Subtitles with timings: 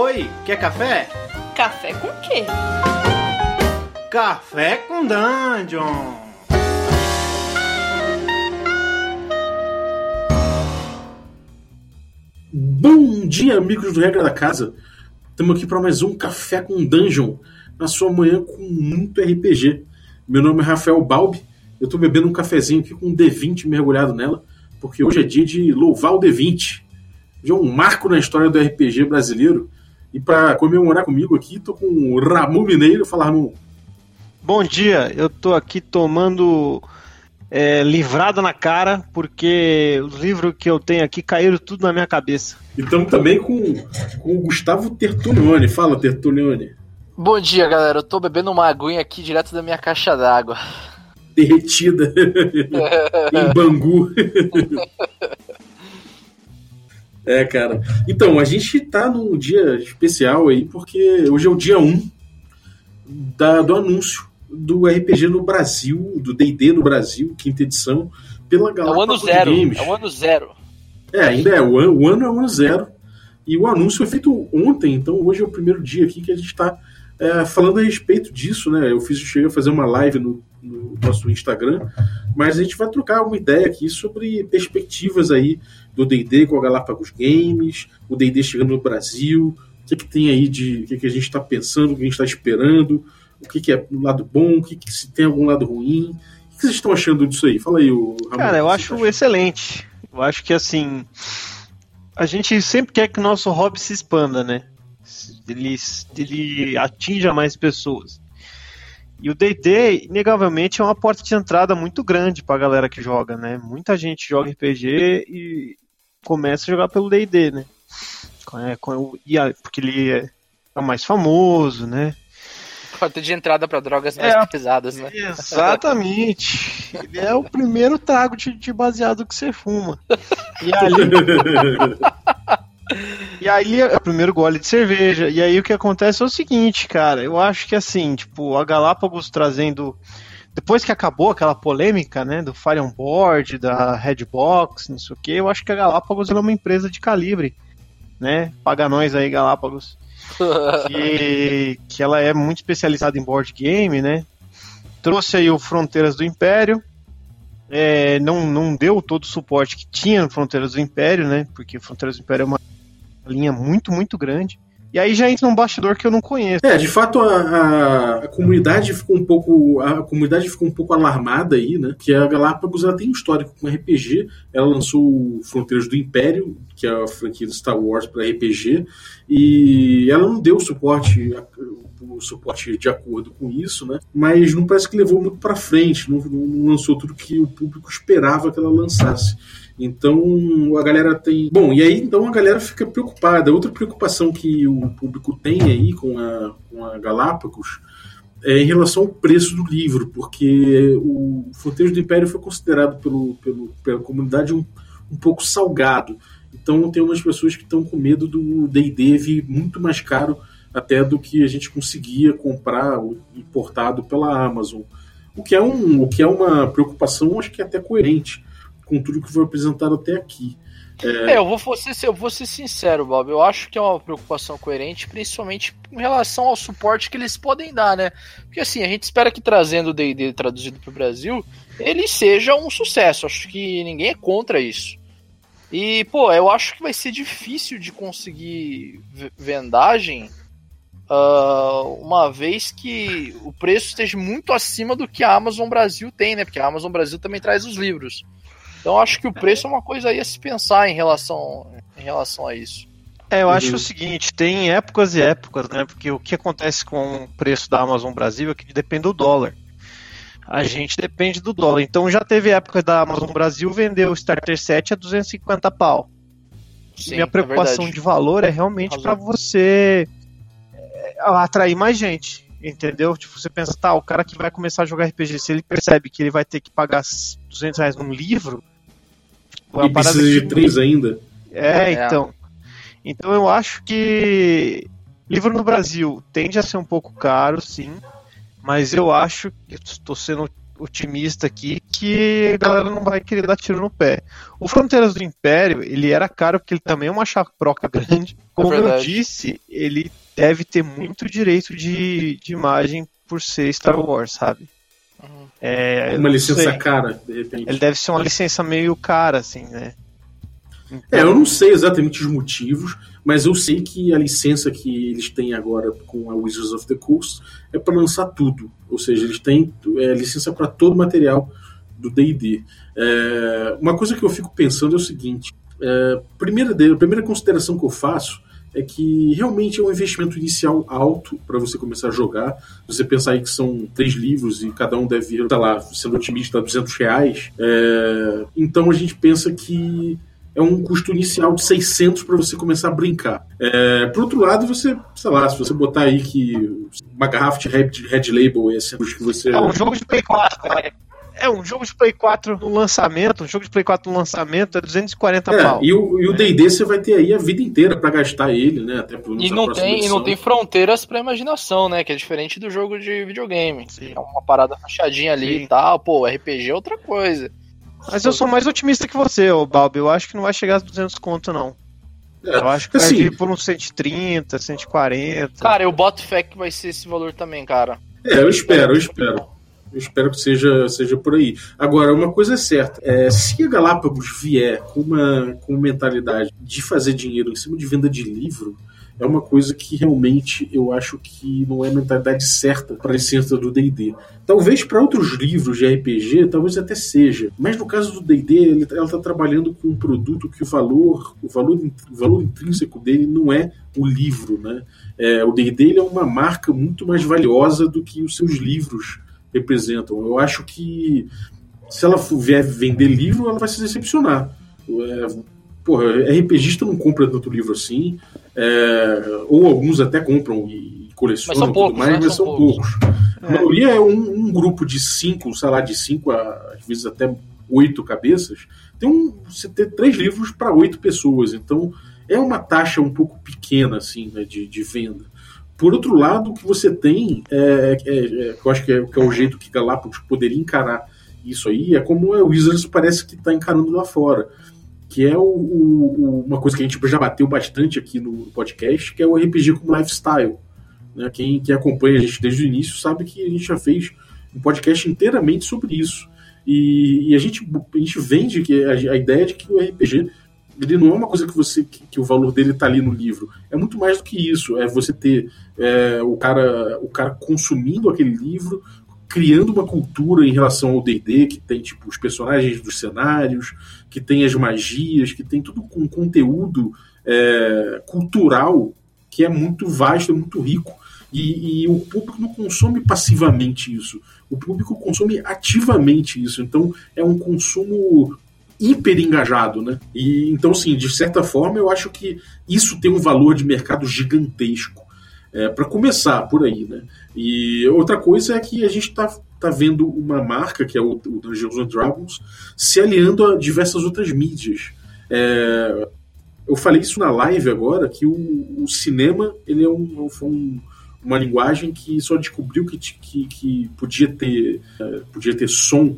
[0.00, 1.08] Oi, quer café?
[1.56, 2.44] Café com quê?
[4.08, 6.14] Café com Dungeon!
[12.52, 14.72] Bom dia, amigos do Regra da Casa.
[15.30, 17.34] Estamos aqui para mais um Café com Dungeon,
[17.76, 19.84] na sua manhã com muito RPG.
[20.28, 21.42] Meu nome é Rafael Balbi,
[21.80, 24.44] eu estou bebendo um cafezinho aqui com um D20 mergulhado nela,
[24.80, 26.82] porque hoje é dia de louvar o D20.
[27.42, 29.68] Hoje é um marco na história do RPG brasileiro.
[30.12, 33.04] E para comemorar comigo aqui, estou com o Ramon Mineiro.
[33.04, 33.52] Fala, Ramon.
[34.42, 36.82] Bom dia, eu tô aqui tomando
[37.50, 42.06] é, livrada na cara, porque os livros que eu tenho aqui caíram tudo na minha
[42.06, 42.56] cabeça.
[42.76, 43.74] E estamos também com,
[44.20, 45.68] com o Gustavo Tertulione.
[45.68, 46.72] Fala, Tertulione.
[47.16, 47.98] Bom dia, galera.
[47.98, 50.56] Eu tô bebendo uma aguinha aqui direto da minha caixa d'água.
[51.34, 52.12] Derretida
[53.32, 54.10] em Bangu.
[57.28, 57.80] é, cara.
[58.08, 62.10] Então, a gente tá num dia especial aí, porque hoje é o dia 1
[63.36, 68.10] da, do anúncio do RPG no Brasil, do D&D no Brasil, quinta edição,
[68.48, 69.50] pela É o Galápagos ano zero.
[69.56, 69.78] Games.
[69.78, 70.50] É o ano zero.
[71.12, 72.86] É, ainda é, o ano, o ano é o ano zero.
[73.46, 76.36] E o anúncio foi feito ontem, então hoje é o primeiro dia aqui que a
[76.36, 76.78] gente está
[77.46, 78.90] falando a respeito disso, né?
[78.90, 81.88] Eu fiz, cheguei a fazer uma live no, no nosso Instagram,
[82.36, 85.58] mas a gente vai trocar uma ideia aqui sobre perspectivas aí
[85.94, 90.30] do D&D com a Galápagos Games, o D&D chegando no Brasil, o que, que tem
[90.30, 93.04] aí de, o que, que a gente está pensando, o que a gente está esperando,
[93.40, 96.16] o que, que é um lado bom, o que, que se tem algum lado ruim.
[96.52, 97.58] O que vocês estão achando disso aí?
[97.58, 99.86] Fala aí, o Ramon, Cara, eu acho tá excelente.
[100.12, 101.04] Eu acho que assim.
[102.16, 104.64] A gente sempre quer que o nosso hobby se expanda, né?
[105.48, 105.76] Ele,
[106.16, 108.20] ele atinja mais pessoas.
[109.20, 113.36] E o DD, inegavelmente, é uma porta de entrada muito grande pra galera que joga,
[113.36, 113.58] né?
[113.58, 114.86] Muita gente joga RPG
[115.28, 115.76] e
[116.24, 117.64] começa a jogar pelo DD, né?
[118.70, 120.30] É, com o- e a- porque ele é,
[120.74, 122.14] é o mais famoso, né?
[122.98, 124.46] Porta de entrada pra drogas mais É.
[124.46, 125.10] pesadas, né?
[125.12, 126.90] Exatamente.
[126.94, 129.98] Ele é o primeiro trago de, de baseado que você fuma.
[130.60, 131.04] E ali,
[133.40, 135.28] e aí é o primeiro gole de cerveja.
[135.28, 137.22] E aí o que acontece é o seguinte, cara.
[137.22, 139.96] Eu acho que assim, tipo, a Galápagos trazendo.
[140.54, 145.18] Depois que acabou aquela polêmica, né, do Fire on Board, da Redbox, não sei o
[145.20, 147.54] que, eu acho que a Galápagos é uma empresa de calibre,
[148.18, 148.52] né?
[148.64, 149.96] Paga nós aí, Galápagos
[150.88, 154.24] que, que ela é muito especializada em board game, né?
[155.00, 156.82] Trouxe aí o Fronteiras do Império.
[157.70, 161.46] É, não, não deu todo o suporte que tinha no Fronteiras do Império, né?
[161.54, 162.60] Porque Fronteiras do Império é uma
[163.28, 164.58] linha muito, muito grande.
[164.90, 166.64] E aí já entra um bastidor que eu não conheço.
[166.64, 170.94] É, de fato a, a- a comunidade ficou um pouco a comunidade ficou um pouco
[170.94, 171.94] alarmada aí, né?
[171.98, 174.28] Que a Galápagos ela tem um histórico com RPG.
[174.50, 178.86] Ela lançou o Fronteiras do Império, que é a franquia do Star Wars para RPG,
[179.28, 181.34] e ela não deu suporte
[182.00, 183.98] o suporte de acordo com isso, né?
[184.14, 187.90] Mas não parece que levou muito para frente, não, não lançou tudo que o público
[187.90, 189.36] esperava que ela lançasse.
[189.78, 191.48] Então a galera tem.
[191.52, 193.52] Bom, e aí então a galera fica preocupada.
[193.52, 197.80] Outra preocupação que o público tem aí com a, com a Galápagos
[198.42, 203.34] é em relação ao preço do livro, porque o Fronteiras do Império foi considerado pelo,
[203.36, 204.64] pelo, pela comunidade um,
[205.10, 206.18] um pouco salgado.
[206.52, 210.38] Então tem umas pessoas que estão com medo do D&D vir muito mais caro
[210.72, 213.00] até do que a gente conseguia comprar
[213.34, 214.82] importado pela Amazon.
[215.36, 218.44] O que é, um, o que é uma preocupação, acho que é até coerente
[218.88, 220.56] com tudo que foi apresentado até aqui.
[221.02, 223.30] É, eu vou ser, eu vou ser sincero, Bob.
[223.30, 227.72] Eu acho que é uma preocupação coerente, principalmente em relação ao suporte que eles podem
[227.72, 228.10] dar, né?
[228.42, 231.44] Porque assim, a gente espera que trazendo o D&D traduzido para o Brasil,
[231.78, 233.26] ele seja um sucesso.
[233.26, 234.98] Acho que ninguém é contra isso.
[235.70, 239.00] E, pô, eu acho que vai ser difícil de conseguir
[239.36, 240.30] vendagem
[241.08, 246.34] ah, uma vez que o preço esteja muito acima do que a Amazon Brasil tem,
[246.34, 246.44] né?
[246.44, 248.24] Porque a Amazon Brasil também traz os livros.
[248.88, 251.66] Então eu acho que o preço é uma coisa aí a se pensar em relação,
[251.94, 252.88] em relação a isso.
[253.30, 253.52] É, eu Uhum.
[253.52, 255.84] acho o seguinte, tem épocas e épocas, né?
[255.84, 259.54] Porque o que acontece com o preço da Amazon Brasil é que depende do dólar.
[260.46, 261.82] A gente depende do dólar.
[261.82, 266.08] Então já teve época da Amazon Brasil vender o Starter 7 a 250 pau.
[266.96, 270.08] Sim, Minha preocupação é de valor é realmente para você
[270.72, 272.48] é, atrair mais gente.
[272.62, 273.14] Entendeu?
[273.18, 276.08] Tipo, você pensa, tá, o cara que vai começar a jogar RPG, se ele percebe
[276.08, 277.02] que ele vai ter que pagar
[277.50, 278.67] 200 reais num livro, é
[279.84, 281.18] E precisa de que- três ainda.
[281.52, 282.06] é, É.
[282.06, 282.32] então.
[283.04, 284.86] Então eu acho que
[285.28, 287.92] livro no Brasil tende a ser um pouco caro, sim.
[288.62, 290.48] Mas eu acho, eu estou sendo
[290.78, 294.20] otimista aqui que a galera não vai querer dar tiro no pé.
[294.60, 298.36] O Fronteiras do Império, ele era caro porque ele também é uma chaproca grande.
[298.54, 299.04] Como eu verdade.
[299.06, 304.68] disse, ele deve ter muito direito de, de imagem por ser Star Wars, sabe?
[305.60, 307.68] É, Uma licença cara, de repente.
[307.68, 309.94] Ele deve ser uma licença meio cara, assim, né?
[311.12, 315.28] É, eu não sei exatamente os motivos, mas eu sei que a licença que eles
[315.28, 317.42] têm agora com a Wizards of the Coast
[317.72, 318.70] é para lançar tudo.
[318.88, 321.50] Ou seja, eles têm é, licença para todo o material
[321.98, 322.62] do D&D.
[322.96, 327.78] É, uma coisa que eu fico pensando é o seguinte: é, primeira, a primeira consideração
[327.78, 328.40] que eu faço
[328.74, 332.56] é que realmente é um investimento inicial alto para você começar a jogar.
[332.86, 336.60] Você pensar aí que são três livros e cada um deve sei lá, sendo otimista,
[336.60, 337.50] 200 reais.
[337.58, 340.18] É, então a gente pensa que
[340.54, 343.46] é um custo inicial de 600 para você começar a brincar.
[343.60, 347.68] É, por outro lado, você, sei lá, se você botar aí que uma garrafa de
[347.68, 349.50] Red, Label é sempre que você.
[349.50, 350.92] É um jogo de Play 4, cara.
[351.40, 354.78] É um jogo de Play 4 no lançamento, um jogo de Play 4 no lançamento
[354.78, 355.80] é 240 É, pau.
[355.82, 358.98] e o, D&D você vai ter aí a vida inteira para gastar ele, né?
[359.00, 362.02] Até pelo menos E a não, tem, e não tem fronteiras pra imaginação, né?
[362.04, 363.86] Que é diferente do jogo de videogame.
[363.88, 364.12] Sim.
[364.14, 365.64] É uma parada fechadinha ali Sim.
[365.64, 365.98] e tal.
[365.98, 367.50] Pô, RPG é outra coisa.
[368.10, 369.98] Mas eu sou mais otimista que você, ô Balbi.
[369.98, 371.76] Eu acho que não vai chegar a 200 conto, não.
[372.44, 375.52] É, Eu acho que vai assim, vir por uns 130, 140.
[375.60, 377.98] Cara, eu boto fé que vai ser esse valor também, cara.
[378.24, 379.57] É, eu espero, eu espero.
[379.92, 381.56] Eu espero que seja, seja por aí.
[381.78, 386.52] Agora, uma coisa é certa: é, se a Galápagos vier com uma, com uma mentalidade
[386.60, 388.76] de fazer dinheiro em cima de venda de livro,
[389.18, 393.14] é uma coisa que realmente eu acho que não é a mentalidade certa para a
[393.14, 394.14] licença do DD.
[394.46, 397.50] Talvez para outros livros de RPG, talvez até seja.
[397.58, 401.48] Mas no caso do DD, ela está trabalhando com um produto que o valor, o
[401.48, 401.78] valor,
[402.10, 404.58] o valor intrínseco dele não é o livro.
[404.58, 404.82] Né?
[405.18, 409.20] É, o DD é uma marca muito mais valiosa do que os seus livros
[409.52, 410.20] representam.
[410.24, 411.28] Eu acho que
[411.88, 414.56] se ela vier vender livro, ela vai se decepcionar.
[414.88, 415.26] É,
[415.84, 418.18] porra, RPGista não compra tanto livro assim,
[418.54, 422.18] é, ou alguns até compram e colecionam Mas são poucos, mais, né?
[422.22, 422.94] mas São são poucos.
[422.96, 423.18] poucos.
[423.42, 427.06] A maioria é um, um grupo de cinco, sei lá, de cinco a às vezes
[427.06, 427.34] até
[427.68, 428.66] oito cabeças.
[428.98, 431.92] Tem um, você tem três livros para oito pessoas, então
[432.28, 435.24] é uma taxa um pouco pequena assim né, de, de venda.
[435.78, 439.18] Por outro lado, o que você tem, é, é, é, eu acho que é, que
[439.18, 441.06] é o jeito que Galápagos poderia encarar
[441.44, 444.48] isso aí, é como a Wizards parece que está encarando lá fora.
[445.08, 448.46] Que é o, o- o- uma coisa que a gente já bateu bastante aqui no
[448.52, 450.56] podcast, que é o RPG como lifestyle.
[451.16, 451.30] Né?
[451.32, 454.10] Quem, quem acompanha a gente desde o início sabe que a gente já fez
[454.54, 456.28] um podcast inteiramente sobre isso.
[456.66, 460.30] E, e a, gente, a gente vende que a, a ideia de que o RPG
[460.80, 463.12] ele não é uma coisa que você que, que o valor dele está ali no
[463.12, 463.48] livro.
[463.70, 464.78] É muito mais do que isso.
[464.78, 468.82] É você ter é, o cara o cara consumindo aquele livro,
[469.28, 473.74] criando uma cultura em relação ao D&D que tem tipo os personagens dos cenários,
[474.08, 476.92] que tem as magias, que tem tudo com conteúdo
[477.24, 478.92] é, cultural
[479.30, 480.92] que é muito vasto, é muito rico.
[481.32, 484.20] E, e o público não consome passivamente isso.
[484.48, 486.62] O público consome ativamente isso.
[486.62, 488.36] Então é um consumo
[488.80, 489.98] hiper engajado, né?
[490.14, 492.38] E então, sim, de certa forma, eu acho que
[492.68, 495.06] isso tem um valor de mercado gigantesco.
[495.50, 497.02] É, para começar por aí, né?
[497.34, 499.26] E outra coisa é que a gente está
[499.58, 502.40] tá vendo uma marca, que é o, o Dungeons and Dragons,
[502.76, 504.90] se aliando a diversas outras mídias.
[505.30, 506.08] É,
[506.68, 510.80] eu falei isso na live agora, que o, o cinema ele é um, um-
[511.24, 516.16] uma linguagem que só descobriu que, que, que podia, ter, é, podia ter som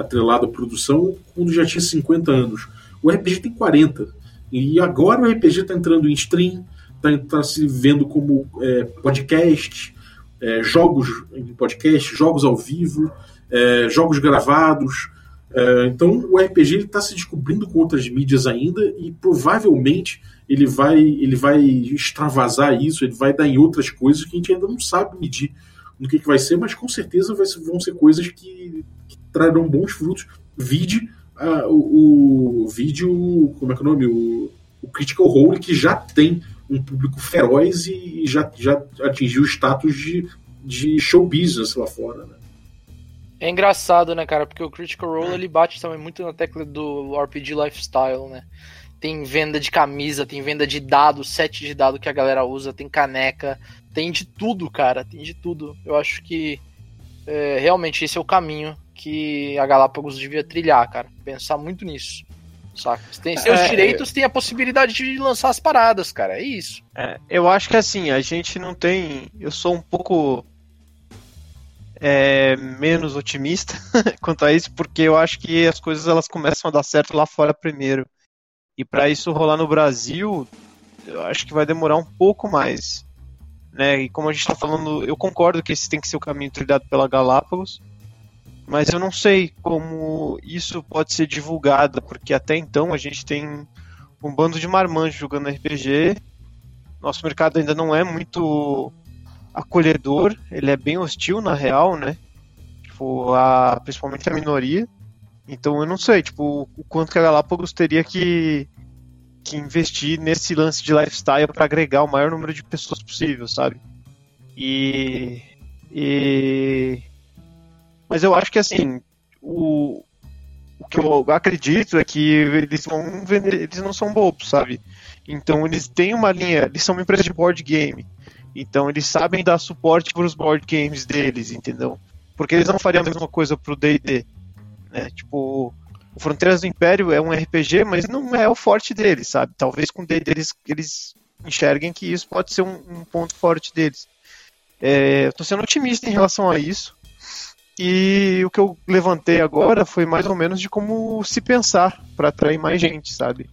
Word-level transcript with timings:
atrelado 0.00 0.46
à 0.46 0.48
produção 0.48 1.16
quando 1.34 1.52
já 1.52 1.64
tinha 1.64 1.80
50 1.80 2.32
anos. 2.32 2.68
O 3.02 3.10
RPG 3.10 3.40
tem 3.40 3.52
40. 3.52 4.08
E 4.50 4.80
agora 4.80 5.20
o 5.20 5.30
RPG 5.30 5.60
está 5.60 5.74
entrando 5.74 6.08
em 6.08 6.12
stream, 6.12 6.64
está 7.04 7.42
se 7.42 7.66
vendo 7.66 8.06
como 8.06 8.48
é, 8.60 8.84
podcast, 8.84 9.94
é, 10.40 10.62
jogos 10.62 11.08
em 11.34 11.46
podcast, 11.54 12.14
jogos 12.14 12.44
ao 12.44 12.56
vivo, 12.56 13.10
é, 13.50 13.88
jogos 13.88 14.18
gravados. 14.18 15.08
É, 15.52 15.86
então 15.86 16.10
o 16.30 16.38
RPG 16.38 16.78
está 16.78 17.00
se 17.00 17.14
descobrindo 17.14 17.68
com 17.68 17.78
outras 17.78 18.08
mídias 18.08 18.46
ainda 18.46 18.82
e 18.98 19.12
provavelmente 19.12 20.20
ele 20.48 20.66
vai, 20.66 20.98
ele 20.98 21.36
vai 21.36 21.60
extravasar 21.60 22.80
isso, 22.80 23.04
ele 23.04 23.14
vai 23.14 23.32
dar 23.32 23.46
em 23.46 23.58
outras 23.58 23.90
coisas 23.90 24.24
que 24.24 24.32
a 24.32 24.36
gente 24.36 24.52
ainda 24.52 24.66
não 24.66 24.80
sabe 24.80 25.18
medir 25.18 25.52
no 25.98 26.08
que, 26.08 26.18
que 26.18 26.26
vai 26.26 26.38
ser, 26.38 26.56
mas 26.56 26.74
com 26.74 26.88
certeza 26.88 27.34
vão 27.34 27.78
ser 27.78 27.94
coisas 27.94 28.26
que 28.28 28.84
trarão 29.32 29.68
bons 29.68 29.92
frutos. 29.92 30.26
Vide 30.56 31.08
ah, 31.36 31.66
o, 31.66 32.64
o 32.64 32.68
vídeo, 32.68 33.54
como 33.58 33.72
é 33.72 33.74
que 33.74 33.82
é 33.82 33.84
o 33.86 33.88
nome? 33.88 34.06
O, 34.06 34.52
o 34.82 34.88
Critical 34.88 35.26
Role, 35.26 35.58
que 35.58 35.74
já 35.74 35.96
tem 35.96 36.42
um 36.68 36.82
público 36.82 37.18
feroz 37.18 37.86
e 37.86 38.24
já, 38.26 38.50
já 38.56 38.82
atingiu 39.02 39.42
o 39.42 39.46
status 39.46 39.96
de, 39.96 40.28
de 40.64 41.00
show 41.00 41.26
business 41.26 41.74
lá 41.74 41.86
fora. 41.86 42.26
Né? 42.26 42.34
É 43.40 43.48
engraçado, 43.48 44.14
né, 44.14 44.26
cara? 44.26 44.46
Porque 44.46 44.62
o 44.62 44.70
Critical 44.70 45.08
Role 45.08 45.34
ele 45.34 45.48
bate 45.48 45.80
também 45.80 45.98
muito 45.98 46.22
na 46.22 46.32
tecla 46.32 46.64
do 46.64 47.18
RPG 47.18 47.54
lifestyle, 47.54 48.28
né? 48.28 48.44
Tem 49.00 49.24
venda 49.24 49.58
de 49.58 49.70
camisa, 49.70 50.26
tem 50.26 50.42
venda 50.42 50.66
de 50.66 50.78
dado, 50.78 51.24
set 51.24 51.64
de 51.64 51.74
dado 51.74 51.98
que 51.98 52.08
a 52.08 52.12
galera 52.12 52.44
usa, 52.44 52.70
tem 52.70 52.86
caneca, 52.86 53.58
tem 53.94 54.12
de 54.12 54.26
tudo, 54.26 54.70
cara, 54.70 55.06
tem 55.06 55.22
de 55.22 55.32
tudo. 55.32 55.74
Eu 55.86 55.96
acho 55.96 56.22
que 56.22 56.60
é, 57.26 57.58
realmente 57.58 58.04
esse 58.04 58.18
é 58.18 58.20
o 58.20 58.24
caminho 58.24 58.76
que 59.00 59.58
a 59.58 59.66
Galápagos 59.66 60.18
devia 60.18 60.44
trilhar, 60.44 60.88
cara. 60.90 61.08
Pensar 61.24 61.56
muito 61.58 61.84
nisso. 61.84 62.24
Saca? 62.74 63.02
Tem 63.22 63.36
seus 63.36 63.60
É, 63.60 63.68
direitos, 63.68 64.12
tem 64.12 64.24
a 64.24 64.30
possibilidade 64.30 64.94
de 64.94 65.18
lançar 65.18 65.48
as 65.50 65.58
paradas, 65.60 66.12
cara. 66.12 66.38
É 66.38 66.42
isso. 66.42 66.82
É, 66.96 67.18
eu 67.28 67.48
acho 67.48 67.68
que 67.68 67.76
assim, 67.76 68.10
a 68.10 68.20
gente 68.20 68.58
não 68.58 68.74
tem. 68.74 69.28
Eu 69.38 69.50
sou 69.50 69.74
um 69.74 69.82
pouco. 69.82 70.44
é, 72.00 72.56
menos 72.56 73.14
otimista 73.16 73.74
quanto 74.22 74.44
a 74.44 74.52
isso, 74.52 74.72
porque 74.74 75.02
eu 75.02 75.16
acho 75.16 75.38
que 75.38 75.66
as 75.66 75.78
coisas 75.80 76.06
elas 76.08 76.28
começam 76.28 76.68
a 76.68 76.72
dar 76.72 76.82
certo 76.82 77.14
lá 77.16 77.26
fora 77.26 77.52
primeiro. 77.54 78.06
E 78.78 78.84
para 78.84 79.08
isso 79.10 79.32
rolar 79.32 79.56
no 79.56 79.68
Brasil, 79.68 80.48
eu 81.06 81.22
acho 81.26 81.46
que 81.46 81.52
vai 81.54 81.66
demorar 81.66 81.96
um 81.96 82.04
pouco 82.04 82.48
mais. 82.50 83.04
Né? 83.72 84.02
E 84.02 84.08
como 84.10 84.28
a 84.28 84.32
gente 84.32 84.42
está 84.42 84.54
falando, 84.56 85.04
eu 85.04 85.16
concordo 85.16 85.62
que 85.62 85.72
esse 85.72 85.88
tem 85.88 86.00
que 86.00 86.08
ser 86.08 86.16
o 86.16 86.20
caminho 86.20 86.50
trilhado 86.50 86.84
pela 86.88 87.08
Galápagos, 87.08 87.80
mas 88.70 88.88
eu 88.88 89.00
não 89.00 89.10
sei 89.10 89.52
como 89.62 90.38
isso 90.44 90.80
pode 90.80 91.12
ser 91.12 91.26
divulgado, 91.26 92.00
porque 92.00 92.32
até 92.32 92.56
então 92.56 92.94
a 92.94 92.96
gente 92.96 93.26
tem 93.26 93.66
um 94.22 94.32
bando 94.32 94.60
de 94.60 94.68
marmanjos 94.68 95.18
jogando 95.18 95.48
RPG. 95.48 96.16
Nosso 97.02 97.24
mercado 97.24 97.58
ainda 97.58 97.74
não 97.74 97.92
é 97.92 98.04
muito 98.04 98.92
acolhedor, 99.52 100.36
ele 100.52 100.70
é 100.70 100.76
bem 100.76 100.96
hostil 100.96 101.40
na 101.40 101.52
real, 101.52 101.96
né? 101.96 102.16
Tipo, 102.84 103.34
a, 103.34 103.80
principalmente 103.82 104.30
a 104.30 104.34
minoria. 104.34 104.86
Então 105.48 105.80
eu 105.80 105.86
não 105.86 105.98
sei, 105.98 106.22
tipo, 106.22 106.70
o 106.76 106.84
quanto 106.84 107.10
que 107.10 107.18
a 107.18 107.22
Galápagos 107.22 107.72
teria 107.72 108.04
que, 108.04 108.68
que 109.42 109.56
investir 109.56 110.20
nesse 110.20 110.54
lance 110.54 110.80
de 110.80 110.94
lifestyle 110.94 111.48
para 111.48 111.64
agregar 111.64 112.04
o 112.04 112.10
maior 112.10 112.30
número 112.30 112.54
de 112.54 112.62
pessoas 112.62 113.02
possível, 113.02 113.48
sabe? 113.48 113.80
E, 114.56 115.42
e 115.90 117.09
mas 118.10 118.24
eu 118.24 118.34
acho 118.34 118.50
que 118.50 118.58
assim, 118.58 119.00
o, 119.40 120.04
o 120.80 120.88
que 120.88 120.98
eu 120.98 121.24
acredito 121.28 121.96
é 121.96 122.04
que 122.04 122.18
eles 122.20 122.84
vão 122.84 123.24
vender, 123.24 123.54
eles 123.54 123.80
não 123.80 123.92
são 123.92 124.12
bobos, 124.12 124.48
sabe? 124.48 124.80
Então 125.28 125.64
eles 125.64 125.86
têm 125.86 126.12
uma 126.12 126.32
linha, 126.32 126.64
eles 126.64 126.82
são 126.82 126.96
uma 126.96 127.02
empresa 127.02 127.22
de 127.22 127.32
board 127.32 127.62
game. 127.62 128.04
Então 128.52 128.90
eles 128.90 129.06
sabem 129.06 129.44
dar 129.44 129.58
suporte 129.58 130.12
para 130.12 130.24
os 130.24 130.34
board 130.34 130.66
games 130.66 131.06
deles, 131.06 131.52
entendeu? 131.52 132.00
Porque 132.36 132.56
eles 132.56 132.66
não 132.66 132.80
fariam 132.80 133.02
a 133.02 133.06
mesma 133.06 133.28
coisa 133.28 133.56
pro 133.56 133.76
D&D, 133.76 134.26
né? 134.90 135.08
Tipo, 135.10 135.72
o 136.12 136.18
Fronteiras 136.20 136.62
do 136.62 136.66
Império 136.66 137.12
é 137.12 137.20
um 137.20 137.30
RPG, 137.30 137.84
mas 137.84 138.08
não 138.08 138.34
é 138.34 138.48
o 138.48 138.56
forte 138.56 138.92
deles, 138.92 139.28
sabe? 139.28 139.52
Talvez 139.56 139.88
com 139.92 140.02
o 140.02 140.06
D&D 140.06 140.32
eles, 140.32 140.52
eles 140.66 141.14
enxerguem 141.46 141.92
que 141.92 142.12
isso 142.12 142.28
pode 142.28 142.52
ser 142.52 142.62
um, 142.62 142.82
um 142.88 143.04
ponto 143.04 143.36
forte 143.36 143.72
deles. 143.72 144.08
É, 144.80 145.28
eu 145.28 145.32
tô 145.32 145.44
sendo 145.44 145.62
otimista 145.62 146.08
em 146.08 146.12
relação 146.12 146.50
a 146.50 146.58
isso. 146.58 146.96
E 147.82 148.44
o 148.44 148.50
que 148.50 148.60
eu 148.60 148.76
levantei 148.86 149.40
agora 149.40 149.86
foi 149.86 150.04
mais 150.04 150.26
ou 150.26 150.34
menos 150.34 150.60
de 150.60 150.68
como 150.68 151.24
se 151.24 151.40
pensar 151.40 151.98
para 152.14 152.28
atrair 152.28 152.58
mais 152.58 152.78
gente, 152.78 153.10
sabe? 153.10 153.48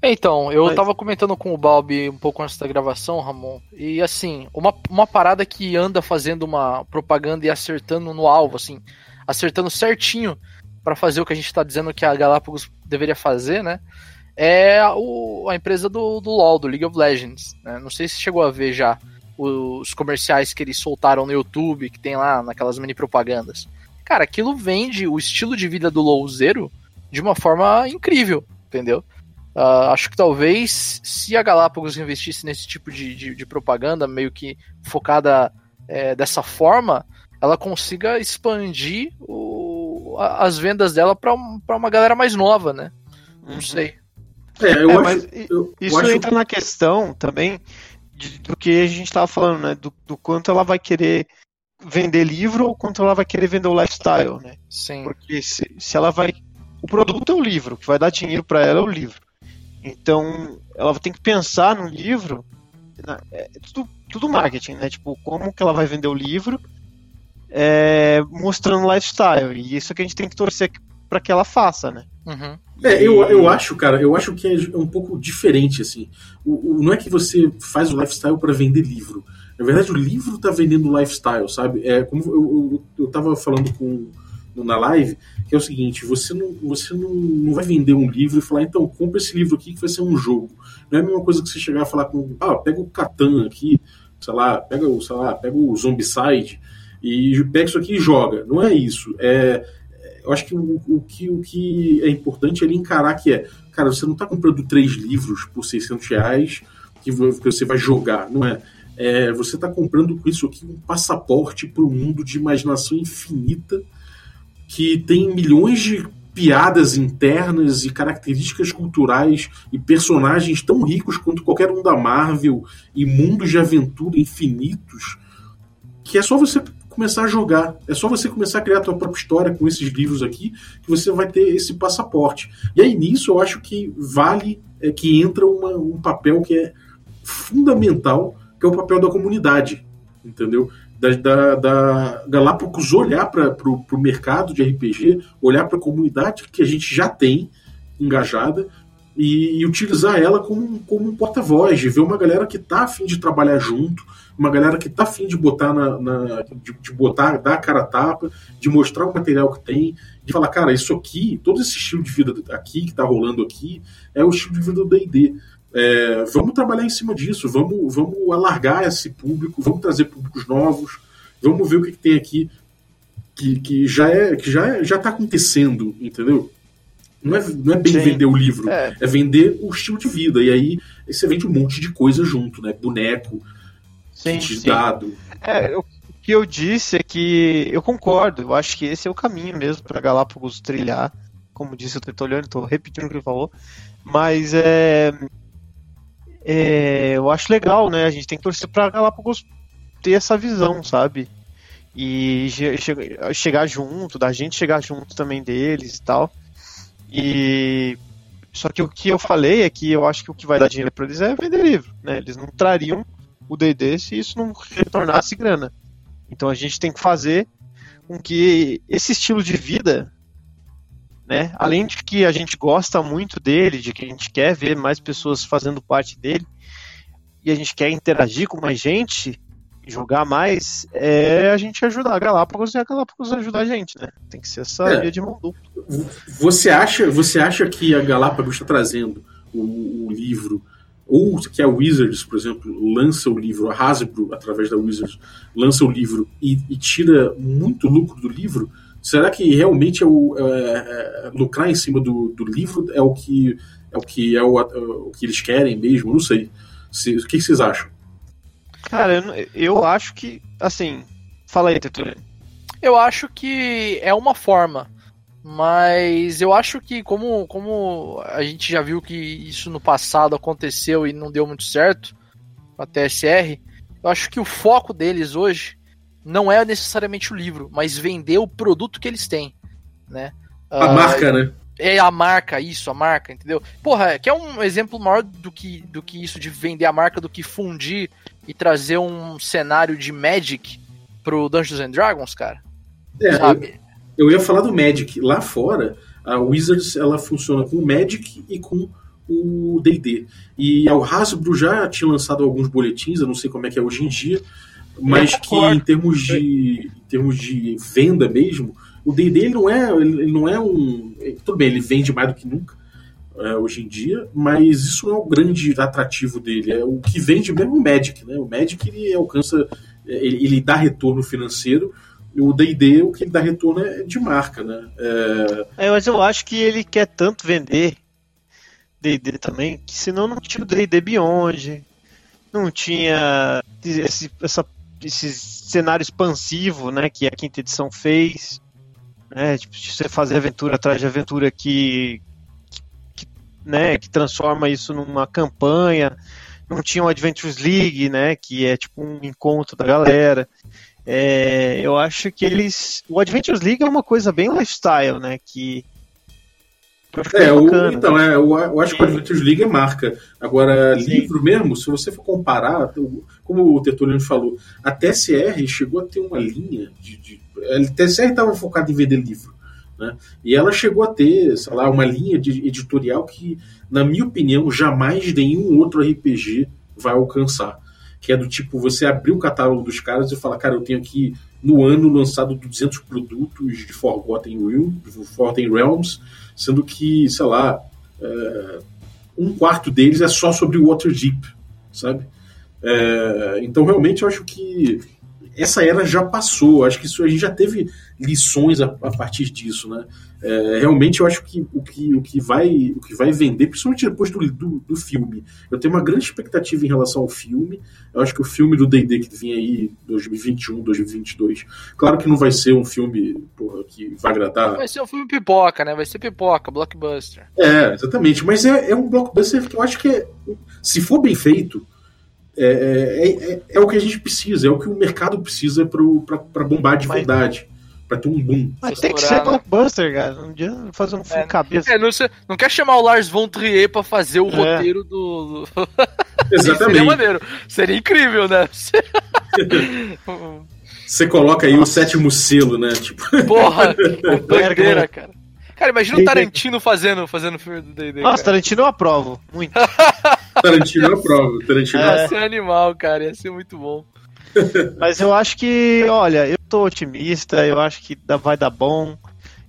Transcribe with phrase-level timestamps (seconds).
[0.00, 0.76] Então, eu Mas...
[0.76, 5.08] tava comentando com o Balbi um pouco antes da gravação, Ramon, e assim, uma, uma
[5.08, 8.80] parada que anda fazendo uma propaganda e acertando no alvo, assim,
[9.26, 10.38] acertando certinho
[10.84, 13.80] para fazer o que a gente tá dizendo que a Galápagos deveria fazer, né?
[14.36, 17.54] É a, o, a empresa do, do LoL, do League of Legends.
[17.64, 17.80] Né?
[17.80, 18.98] Não sei se chegou a ver já
[19.42, 23.68] os comerciais que eles soltaram no YouTube, que tem lá naquelas mini propagandas.
[24.04, 26.70] Cara, aquilo vende o estilo de vida do LoL Zero
[27.10, 29.04] de uma forma incrível, entendeu?
[29.54, 34.30] Uh, acho que talvez se a Galápagos investisse nesse tipo de, de, de propaganda, meio
[34.30, 35.52] que focada
[35.86, 37.04] é, dessa forma,
[37.40, 42.90] ela consiga expandir o, a, as vendas dela para uma galera mais nova, né?
[43.46, 43.60] Não uhum.
[43.60, 43.94] sei.
[44.60, 47.60] É, eu é, acho, eu, isso eu entra na questão também
[48.22, 49.74] de, do que a gente estava falando, né?
[49.74, 51.26] Do, do, quanto ela vai querer
[51.84, 54.56] vender livro ou quanto ela vai querer vender o lifestyle, né?
[54.68, 55.02] Sim.
[55.04, 56.32] Porque se, se ela vai.
[56.80, 59.20] O produto é o livro, o que vai dar dinheiro para ela é o livro.
[59.82, 62.44] Então, ela tem que pensar no livro,
[63.32, 64.88] é tudo, tudo marketing, né?
[64.88, 66.60] Tipo, como que ela vai vender o livro,
[67.50, 69.60] é, mostrando lifestyle.
[69.60, 70.70] E isso que a gente tem que torcer
[71.08, 72.04] para que ela faça, né?
[72.26, 72.58] Uhum.
[72.84, 76.08] É, eu, eu acho, cara, eu acho que é um pouco diferente, assim.
[76.44, 79.24] O, o não é que você faz o lifestyle para vender livro.
[79.58, 81.86] Na verdade, o livro tá vendendo lifestyle, sabe?
[81.86, 84.08] É como eu, eu, eu tava falando com
[84.54, 85.16] na live,
[85.48, 88.62] que é o seguinte, você não, você não, não vai vender um livro e falar,
[88.62, 90.50] então, compra esse livro aqui que vai ser um jogo.
[90.90, 93.46] Não é a mesma coisa que você chegar e falar com, ah, pega o Catan
[93.46, 93.80] aqui,
[94.20, 96.60] sei lá, pega o, sei lá, pega o Zombicide
[97.02, 98.44] e pega isso aqui e joga.
[98.44, 99.14] Não é isso.
[99.18, 99.64] É,
[100.24, 103.48] eu acho que o, o, que o que é importante é ele encarar que é,
[103.72, 106.62] cara, você não está comprando três livros por 600 reais
[107.02, 108.62] que você vai jogar, não é?
[108.96, 113.82] é você está comprando com isso aqui um passaporte para um mundo de imaginação infinita
[114.68, 121.70] que tem milhões de piadas internas e características culturais e personagens tão ricos quanto qualquer
[121.70, 122.64] um da Marvel
[122.94, 125.18] e mundos de aventura infinitos
[126.04, 126.62] que é só você
[126.92, 127.76] começar a jogar.
[127.88, 130.90] É só você começar a criar a tua própria história com esses livros aqui que
[130.90, 132.50] você vai ter esse passaporte.
[132.76, 136.72] E aí nisso eu acho que vale é que entra uma, um papel que é
[137.22, 139.86] fundamental, que é o papel da comunidade,
[140.24, 140.70] entendeu?
[141.02, 146.62] da, da, da Galápagos olhar para o mercado de RPG, olhar para a comunidade que
[146.62, 147.50] a gente já tem
[147.98, 148.68] engajada
[149.16, 153.04] e, e utilizar ela como, como um porta-voz, de ver uma galera que está afim
[153.04, 154.04] de trabalhar junto,
[154.38, 157.80] uma galera que está afim de botar na, na de, de, botar, dar a cara
[157.80, 161.76] a tapa, de mostrar o material que tem, de falar, cara, isso aqui, todo esse
[161.76, 163.82] estilo de vida aqui que está rolando aqui,
[164.14, 165.34] é o estilo de vida do D&D.
[165.74, 170.98] É, vamos trabalhar em cima disso, vamos, vamos alargar esse público, vamos trazer públicos novos,
[171.42, 172.50] vamos ver o que, que tem aqui
[173.34, 176.50] que, que já é que já é, já está acontecendo, entendeu?
[177.22, 178.00] Não é, não é bem Sim.
[178.00, 178.96] vender o livro, é.
[179.00, 179.06] é.
[179.06, 180.42] vender o estilo de vida.
[180.42, 182.72] E aí você vende um monte de coisa junto, né?
[182.72, 183.40] Boneco,
[184.22, 184.68] sim, kit sim.
[184.68, 185.16] dado.
[185.40, 185.84] É, o
[186.22, 189.82] que eu disse é que eu concordo, eu acho que esse é o caminho mesmo
[189.82, 191.12] para Galápagos trilhar.
[191.52, 193.50] Como disse o olhando, estou repetindo o que ele falou.
[194.04, 195.12] Mas é,
[196.44, 198.04] é, eu acho legal, né?
[198.04, 199.44] A gente tem que torcer para Galápagos
[200.02, 201.28] ter essa visão, sabe?
[201.94, 202.76] E che
[203.34, 206.32] chegar junto, da gente chegar junto também deles e tal.
[207.10, 207.98] E
[208.52, 210.68] só que o que eu falei é que eu acho que o que vai dar
[210.68, 212.18] dinheiro para eles é vender livro, né?
[212.18, 213.04] Eles não trariam
[213.48, 215.72] o D&D se isso não retornasse grana.
[216.30, 217.46] Então a gente tem que fazer
[218.06, 220.12] com que esse estilo de vida,
[221.26, 224.76] né, além de que a gente gosta muito dele, de que a gente quer ver
[224.76, 226.46] mais pessoas fazendo parte dele,
[227.44, 229.40] e a gente quer interagir com mais gente,
[229.86, 234.08] jogar mais, é a gente ajudar a Galápagos e a Galápagos ajudar a gente, né?
[234.30, 235.00] Tem que ser essa É.
[235.00, 235.60] via de mão dupla.
[236.38, 240.62] Você acha, você acha que a Galápagos está trazendo o, o livro,
[241.14, 245.18] ou que a Wizards, por exemplo, lança o livro, a Hasbro, através da Wizards,
[245.54, 248.70] lança o livro e, e tira muito lucro do livro?
[249.02, 250.42] Será que realmente é o, é,
[251.26, 253.58] é, lucrar em cima do, do livro é o que
[253.90, 256.12] é o que é o, é o que eles querem mesmo?
[256.12, 256.48] Não sei.
[256.90, 257.90] Se- o que vocês acham?
[258.84, 261.02] Cara, eu, eu acho que, assim,
[261.46, 262.16] fala aí, Tetúlio.
[262.80, 264.88] Eu acho que é uma forma,
[265.42, 271.06] mas eu acho que como, como a gente já viu que isso no passado aconteceu
[271.06, 272.14] e não deu muito certo
[272.76, 273.60] com a TSR,
[274.02, 275.76] eu acho que o foco deles hoje
[276.24, 279.54] não é necessariamente o livro, mas vender o produto que eles têm,
[280.08, 280.32] né?
[280.70, 281.52] A Ah, marca, né?
[281.78, 283.60] É a marca, isso, a marca, entendeu?
[283.82, 287.28] Porra, quer um exemplo maior do que, do que isso de vender a marca, do
[287.28, 288.08] que fundir
[288.46, 290.78] e trazer um cenário de Magic
[291.24, 292.62] pro Dungeons and Dragons, cara?
[293.20, 293.80] É, Sabe?
[294.16, 295.20] Eu ia falar do Magic.
[295.20, 298.88] Lá fora, a Wizards ela funciona com o Magic e com
[299.28, 300.26] o D&D.
[300.58, 303.82] E a Hasbro já tinha lançado alguns boletins, eu não sei como é que é
[303.82, 304.40] hoje em dia,
[305.00, 309.90] mas Eu que em termos de, em termos de venda mesmo, o D&D não é
[309.90, 311.14] ele não é um
[311.44, 312.76] tudo bem, ele vende mais do que nunca
[313.38, 316.72] é, hoje em dia, mas isso não é o grande atrativo dele.
[316.72, 318.36] É o que vende mesmo é o Magic, né?
[318.36, 319.66] O Magic ele alcança
[320.04, 321.92] ele, ele dá retorno financeiro
[322.36, 324.88] o D&D, o que ele dá retorno é de marca, né?
[325.76, 327.96] É, É, mas eu acho que ele quer tanto vender
[329.00, 331.84] D&D também, que senão não tinha o D&D Beyond,
[332.52, 334.64] não tinha esse, essa-
[335.02, 338.60] esse cenário expansivo, né, que a quinta edição fez,
[339.34, 342.20] né, tipo, você fazer aventura atrás de aventura que,
[343.16, 343.26] que,
[343.64, 346.16] né, que transforma isso numa campanha,
[346.68, 350.48] não tinha o Adventures League, né, que é tipo um encontro da galera,
[351.04, 353.02] é, eu acho que eles.
[353.08, 355.38] O Adventures League é uma coisa bem lifestyle, né?
[355.44, 355.84] Que.
[357.34, 357.92] é, bem o, bacana.
[357.92, 360.16] então, é, eu, eu acho que o Adventures League é marca.
[360.40, 361.10] Agora, Sim.
[361.10, 362.92] livro mesmo, se você for comparar,
[363.42, 367.16] como o Tertuliano falou, a TSR chegou a ter uma linha de.
[367.16, 369.52] de a TSR estava focada em vender livro.
[369.98, 370.16] Né?
[370.44, 373.58] E ela chegou a ter, sei lá, uma linha de editorial que,
[373.90, 377.78] na minha opinião, jamais nenhum outro RPG vai alcançar.
[378.22, 380.98] Que é do tipo, você abrir o catálogo dos caras e falar, cara, eu tenho
[380.98, 384.58] aqui no ano lançado 200 produtos de Forgotten,
[385.36, 386.20] Forgotten Realms,
[386.56, 387.78] sendo que, sei lá,
[388.20, 388.78] é,
[389.36, 391.46] um quarto deles é só sobre Waterdeep,
[391.92, 392.24] sabe?
[392.82, 395.00] É, então, realmente, eu acho que
[395.56, 396.84] essa era já passou.
[396.84, 400.04] Acho que isso a gente já teve lições a, a partir disso, né?
[400.42, 404.08] É, realmente, eu acho que o que, o que, vai, o que vai vender, principalmente
[404.08, 407.80] depois do, do, do filme, eu tenho uma grande expectativa em relação ao filme.
[408.12, 411.64] Eu acho que o filme do D&D que vem aí 2021, 2022,
[411.96, 415.28] claro que não vai ser um filme porra, que vai agradar Vai ser um filme
[415.28, 415.94] pipoca, né?
[415.94, 417.46] Vai ser pipoca, blockbuster.
[417.56, 418.44] é, exatamente.
[418.44, 420.26] Mas é, é um blockbuster que eu acho que é,
[420.82, 421.86] se for bem feito,
[422.56, 425.86] é, é, é, é o que a gente precisa, é o que o mercado precisa
[425.86, 427.66] para bombar de verdade,
[428.06, 428.72] para ter um boom.
[428.82, 429.40] Mas tem que ser né?
[429.40, 430.34] blockbuster, cara.
[430.34, 431.92] Não adianta fazer um filme É, cabeça.
[431.92, 432.10] É, não,
[432.48, 434.74] não quer chamar o Lars von Trier pra fazer o É.
[434.74, 435.64] roteiro do.
[435.64, 435.68] do...
[436.48, 437.04] Seria Exatamente.
[437.06, 437.40] maneiro.
[437.68, 438.68] Seria incrível, né?
[441.06, 442.92] Você coloca aí o sétimo selo, né?
[442.92, 443.94] Tipo, Porra,
[444.46, 445.06] doideira, né?
[445.06, 445.30] cara.
[445.76, 448.44] Cara, imagina o Tarantino fazendo, fazendo filme do D&D, Nossa, cara.
[448.44, 449.40] Tarantino eu aprovo.
[449.52, 449.72] Muito.
[450.60, 451.58] Tarantino é a prova.
[451.66, 452.22] Tarantino é.
[452.22, 453.24] Ia ser animal, cara.
[453.24, 454.04] Ia ser muito bom.
[454.98, 459.16] Mas eu acho que, olha, eu tô otimista, eu acho que dá- vai dar bom.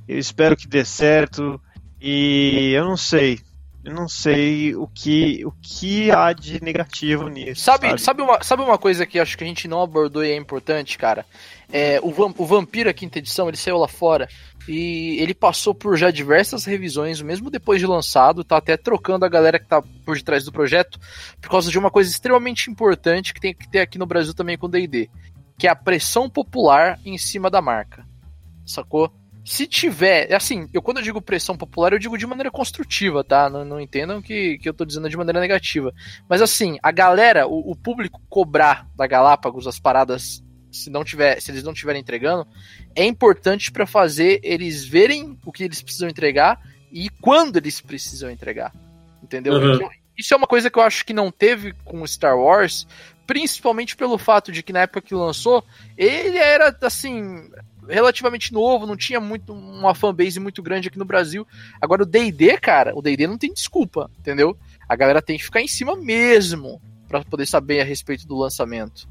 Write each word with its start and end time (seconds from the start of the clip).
Eu 0.08 0.18
espero 0.20 0.56
que 0.58 0.68
dê 0.68 0.84
certo. 0.84 1.60
E 2.02 2.74
eu 2.76 2.84
não 2.84 2.98
sei. 2.98 3.40
Eu 3.86 3.94
não 3.94 4.08
sei 4.08 4.74
o 4.76 4.88
que, 4.88 5.46
o 5.46 5.52
que 5.62 6.10
há 6.10 6.32
de 6.32 6.64
negativo 6.64 7.28
nisso. 7.28 7.62
Sabe, 7.64 7.88
Sabe, 7.90 8.02
sabe, 8.02 8.22
uma, 8.22 8.42
sabe 8.42 8.62
uma 8.64 8.78
coisa 8.78 9.06
que 9.06 9.20
acho 9.20 9.38
que 9.38 9.44
a 9.44 9.48
gente 9.48 9.68
não 9.68 9.82
abordou 9.82 10.24
e 10.24 10.32
é 10.32 10.36
importante, 10.38 10.98
cara? 10.98 11.26
É, 11.76 12.00
o, 12.02 12.10
o 12.10 12.46
Vampiro, 12.46 12.88
a 12.88 12.94
quinta 12.94 13.18
edição, 13.18 13.48
ele 13.48 13.58
saiu 13.58 13.80
lá 13.80 13.88
fora 13.88 14.30
e 14.68 15.18
ele 15.20 15.34
passou 15.34 15.74
por 15.74 15.98
já 15.98 16.12
diversas 16.12 16.66
revisões, 16.66 17.20
mesmo 17.20 17.50
depois 17.50 17.80
de 17.80 17.88
lançado, 17.88 18.44
tá 18.44 18.58
até 18.58 18.78
trocando 18.78 19.26
a 19.26 19.30
galera 19.30 19.58
que 19.58 19.66
tá 19.66 19.82
por 20.06 20.16
detrás 20.16 20.46
do 20.46 20.52
projeto, 20.52 21.00
por 21.42 21.50
causa 21.50 21.72
de 21.72 21.80
uma 21.80 21.90
coisa 21.90 22.12
extremamente 22.12 22.70
importante 22.70 23.34
que 23.34 23.42
tem 23.42 23.56
que 23.56 23.68
ter 23.68 23.80
aqui 23.80 23.98
no 23.98 24.06
Brasil 24.06 24.36
também 24.36 24.56
com 24.56 24.70
D&D, 24.70 25.10
que 25.58 25.66
é 25.66 25.72
a 25.72 25.76
pressão 25.76 26.30
popular 26.30 27.00
em 27.04 27.18
cima 27.18 27.50
da 27.50 27.60
marca, 27.60 28.06
sacou? 28.64 29.12
Se 29.44 29.66
tiver, 29.66 30.32
assim, 30.32 30.70
eu 30.72 30.82
quando 30.82 30.98
eu 30.98 31.04
digo 31.04 31.20
pressão 31.24 31.58
popular, 31.58 31.92
eu 31.92 32.00
digo 32.00 32.20
de 32.20 32.28
maneira 32.28 32.52
construtiva, 32.52 33.24
tá? 33.24 33.50
Não, 33.50 33.66
não 33.66 33.82
entendam 33.82 34.22
que, 34.22 34.60
que 34.60 34.70
eu 34.70 34.76
tô 34.76 34.86
dizendo 34.86 35.10
de 35.10 35.18
maneira 35.18 35.40
negativa. 35.40 35.92
Mas 36.30 36.40
assim, 36.40 36.78
a 36.84 36.92
galera, 36.92 37.48
o, 37.48 37.72
o 37.72 37.76
público 37.76 38.22
cobrar 38.30 38.88
da 38.96 39.08
Galápagos 39.08 39.68
as 39.68 39.80
paradas, 39.80 40.42
se 40.74 40.90
não 40.90 41.04
tiver, 41.04 41.40
se 41.40 41.52
eles 41.52 41.64
não 41.64 41.72
estiverem 41.72 42.02
entregando, 42.02 42.48
é 42.96 43.06
importante 43.06 43.72
para 43.72 43.86
fazer 43.86 44.40
eles 44.44 44.84
verem 44.84 45.38
o 45.46 45.52
que 45.52 45.64
eles 45.64 45.82
precisam 45.82 46.10
entregar 46.10 46.60
e 46.92 47.10
quando 47.22 47.58
eles 47.58 47.80
precisam 47.80 48.30
entregar. 48.30 48.74
Entendeu? 49.22 49.54
Uhum. 49.54 49.74
Então, 49.76 49.90
isso 50.18 50.34
é 50.34 50.38
uma 50.38 50.48
coisa 50.48 50.70
que 50.70 50.78
eu 50.78 50.84
acho 50.84 51.06
que 51.06 51.14
não 51.14 51.32
teve 51.32 51.74
com 51.86 52.06
Star 52.06 52.38
Wars, 52.38 52.88
principalmente 53.26 53.96
pelo 53.96 54.18
fato 54.18 54.52
de 54.52 54.62
que 54.62 54.74
na 54.74 54.82
época 54.82 55.02
que 55.02 55.16
lançou, 55.16 55.64
ele 55.98 56.38
era 56.38 56.76
assim 56.82 57.50
relativamente 57.88 58.54
novo, 58.54 58.86
não 58.86 58.96
tinha 58.96 59.20
muito 59.20 59.54
uma 59.54 59.94
fanbase 59.94 60.40
muito 60.40 60.62
grande 60.62 60.88
aqui 60.88 60.98
no 60.98 61.06
Brasil. 61.06 61.48
Agora 61.82 62.04
o 62.04 62.06
D&D, 62.06 62.58
cara, 62.58 62.96
o 62.96 63.02
D&D 63.02 63.28
não 63.28 63.38
tem 63.38 63.54
desculpa, 63.54 64.10
entendeu? 64.18 64.58
A 64.88 64.96
galera 64.96 65.22
tem 65.22 65.38
que 65.38 65.44
ficar 65.44 65.62
em 65.62 65.68
cima 65.68 65.96
mesmo 65.96 66.82
para 67.08 67.24
poder 67.24 67.46
saber 67.46 67.82
a 67.82 67.84
respeito 67.84 68.28
do 68.28 68.38
lançamento. 68.38 69.08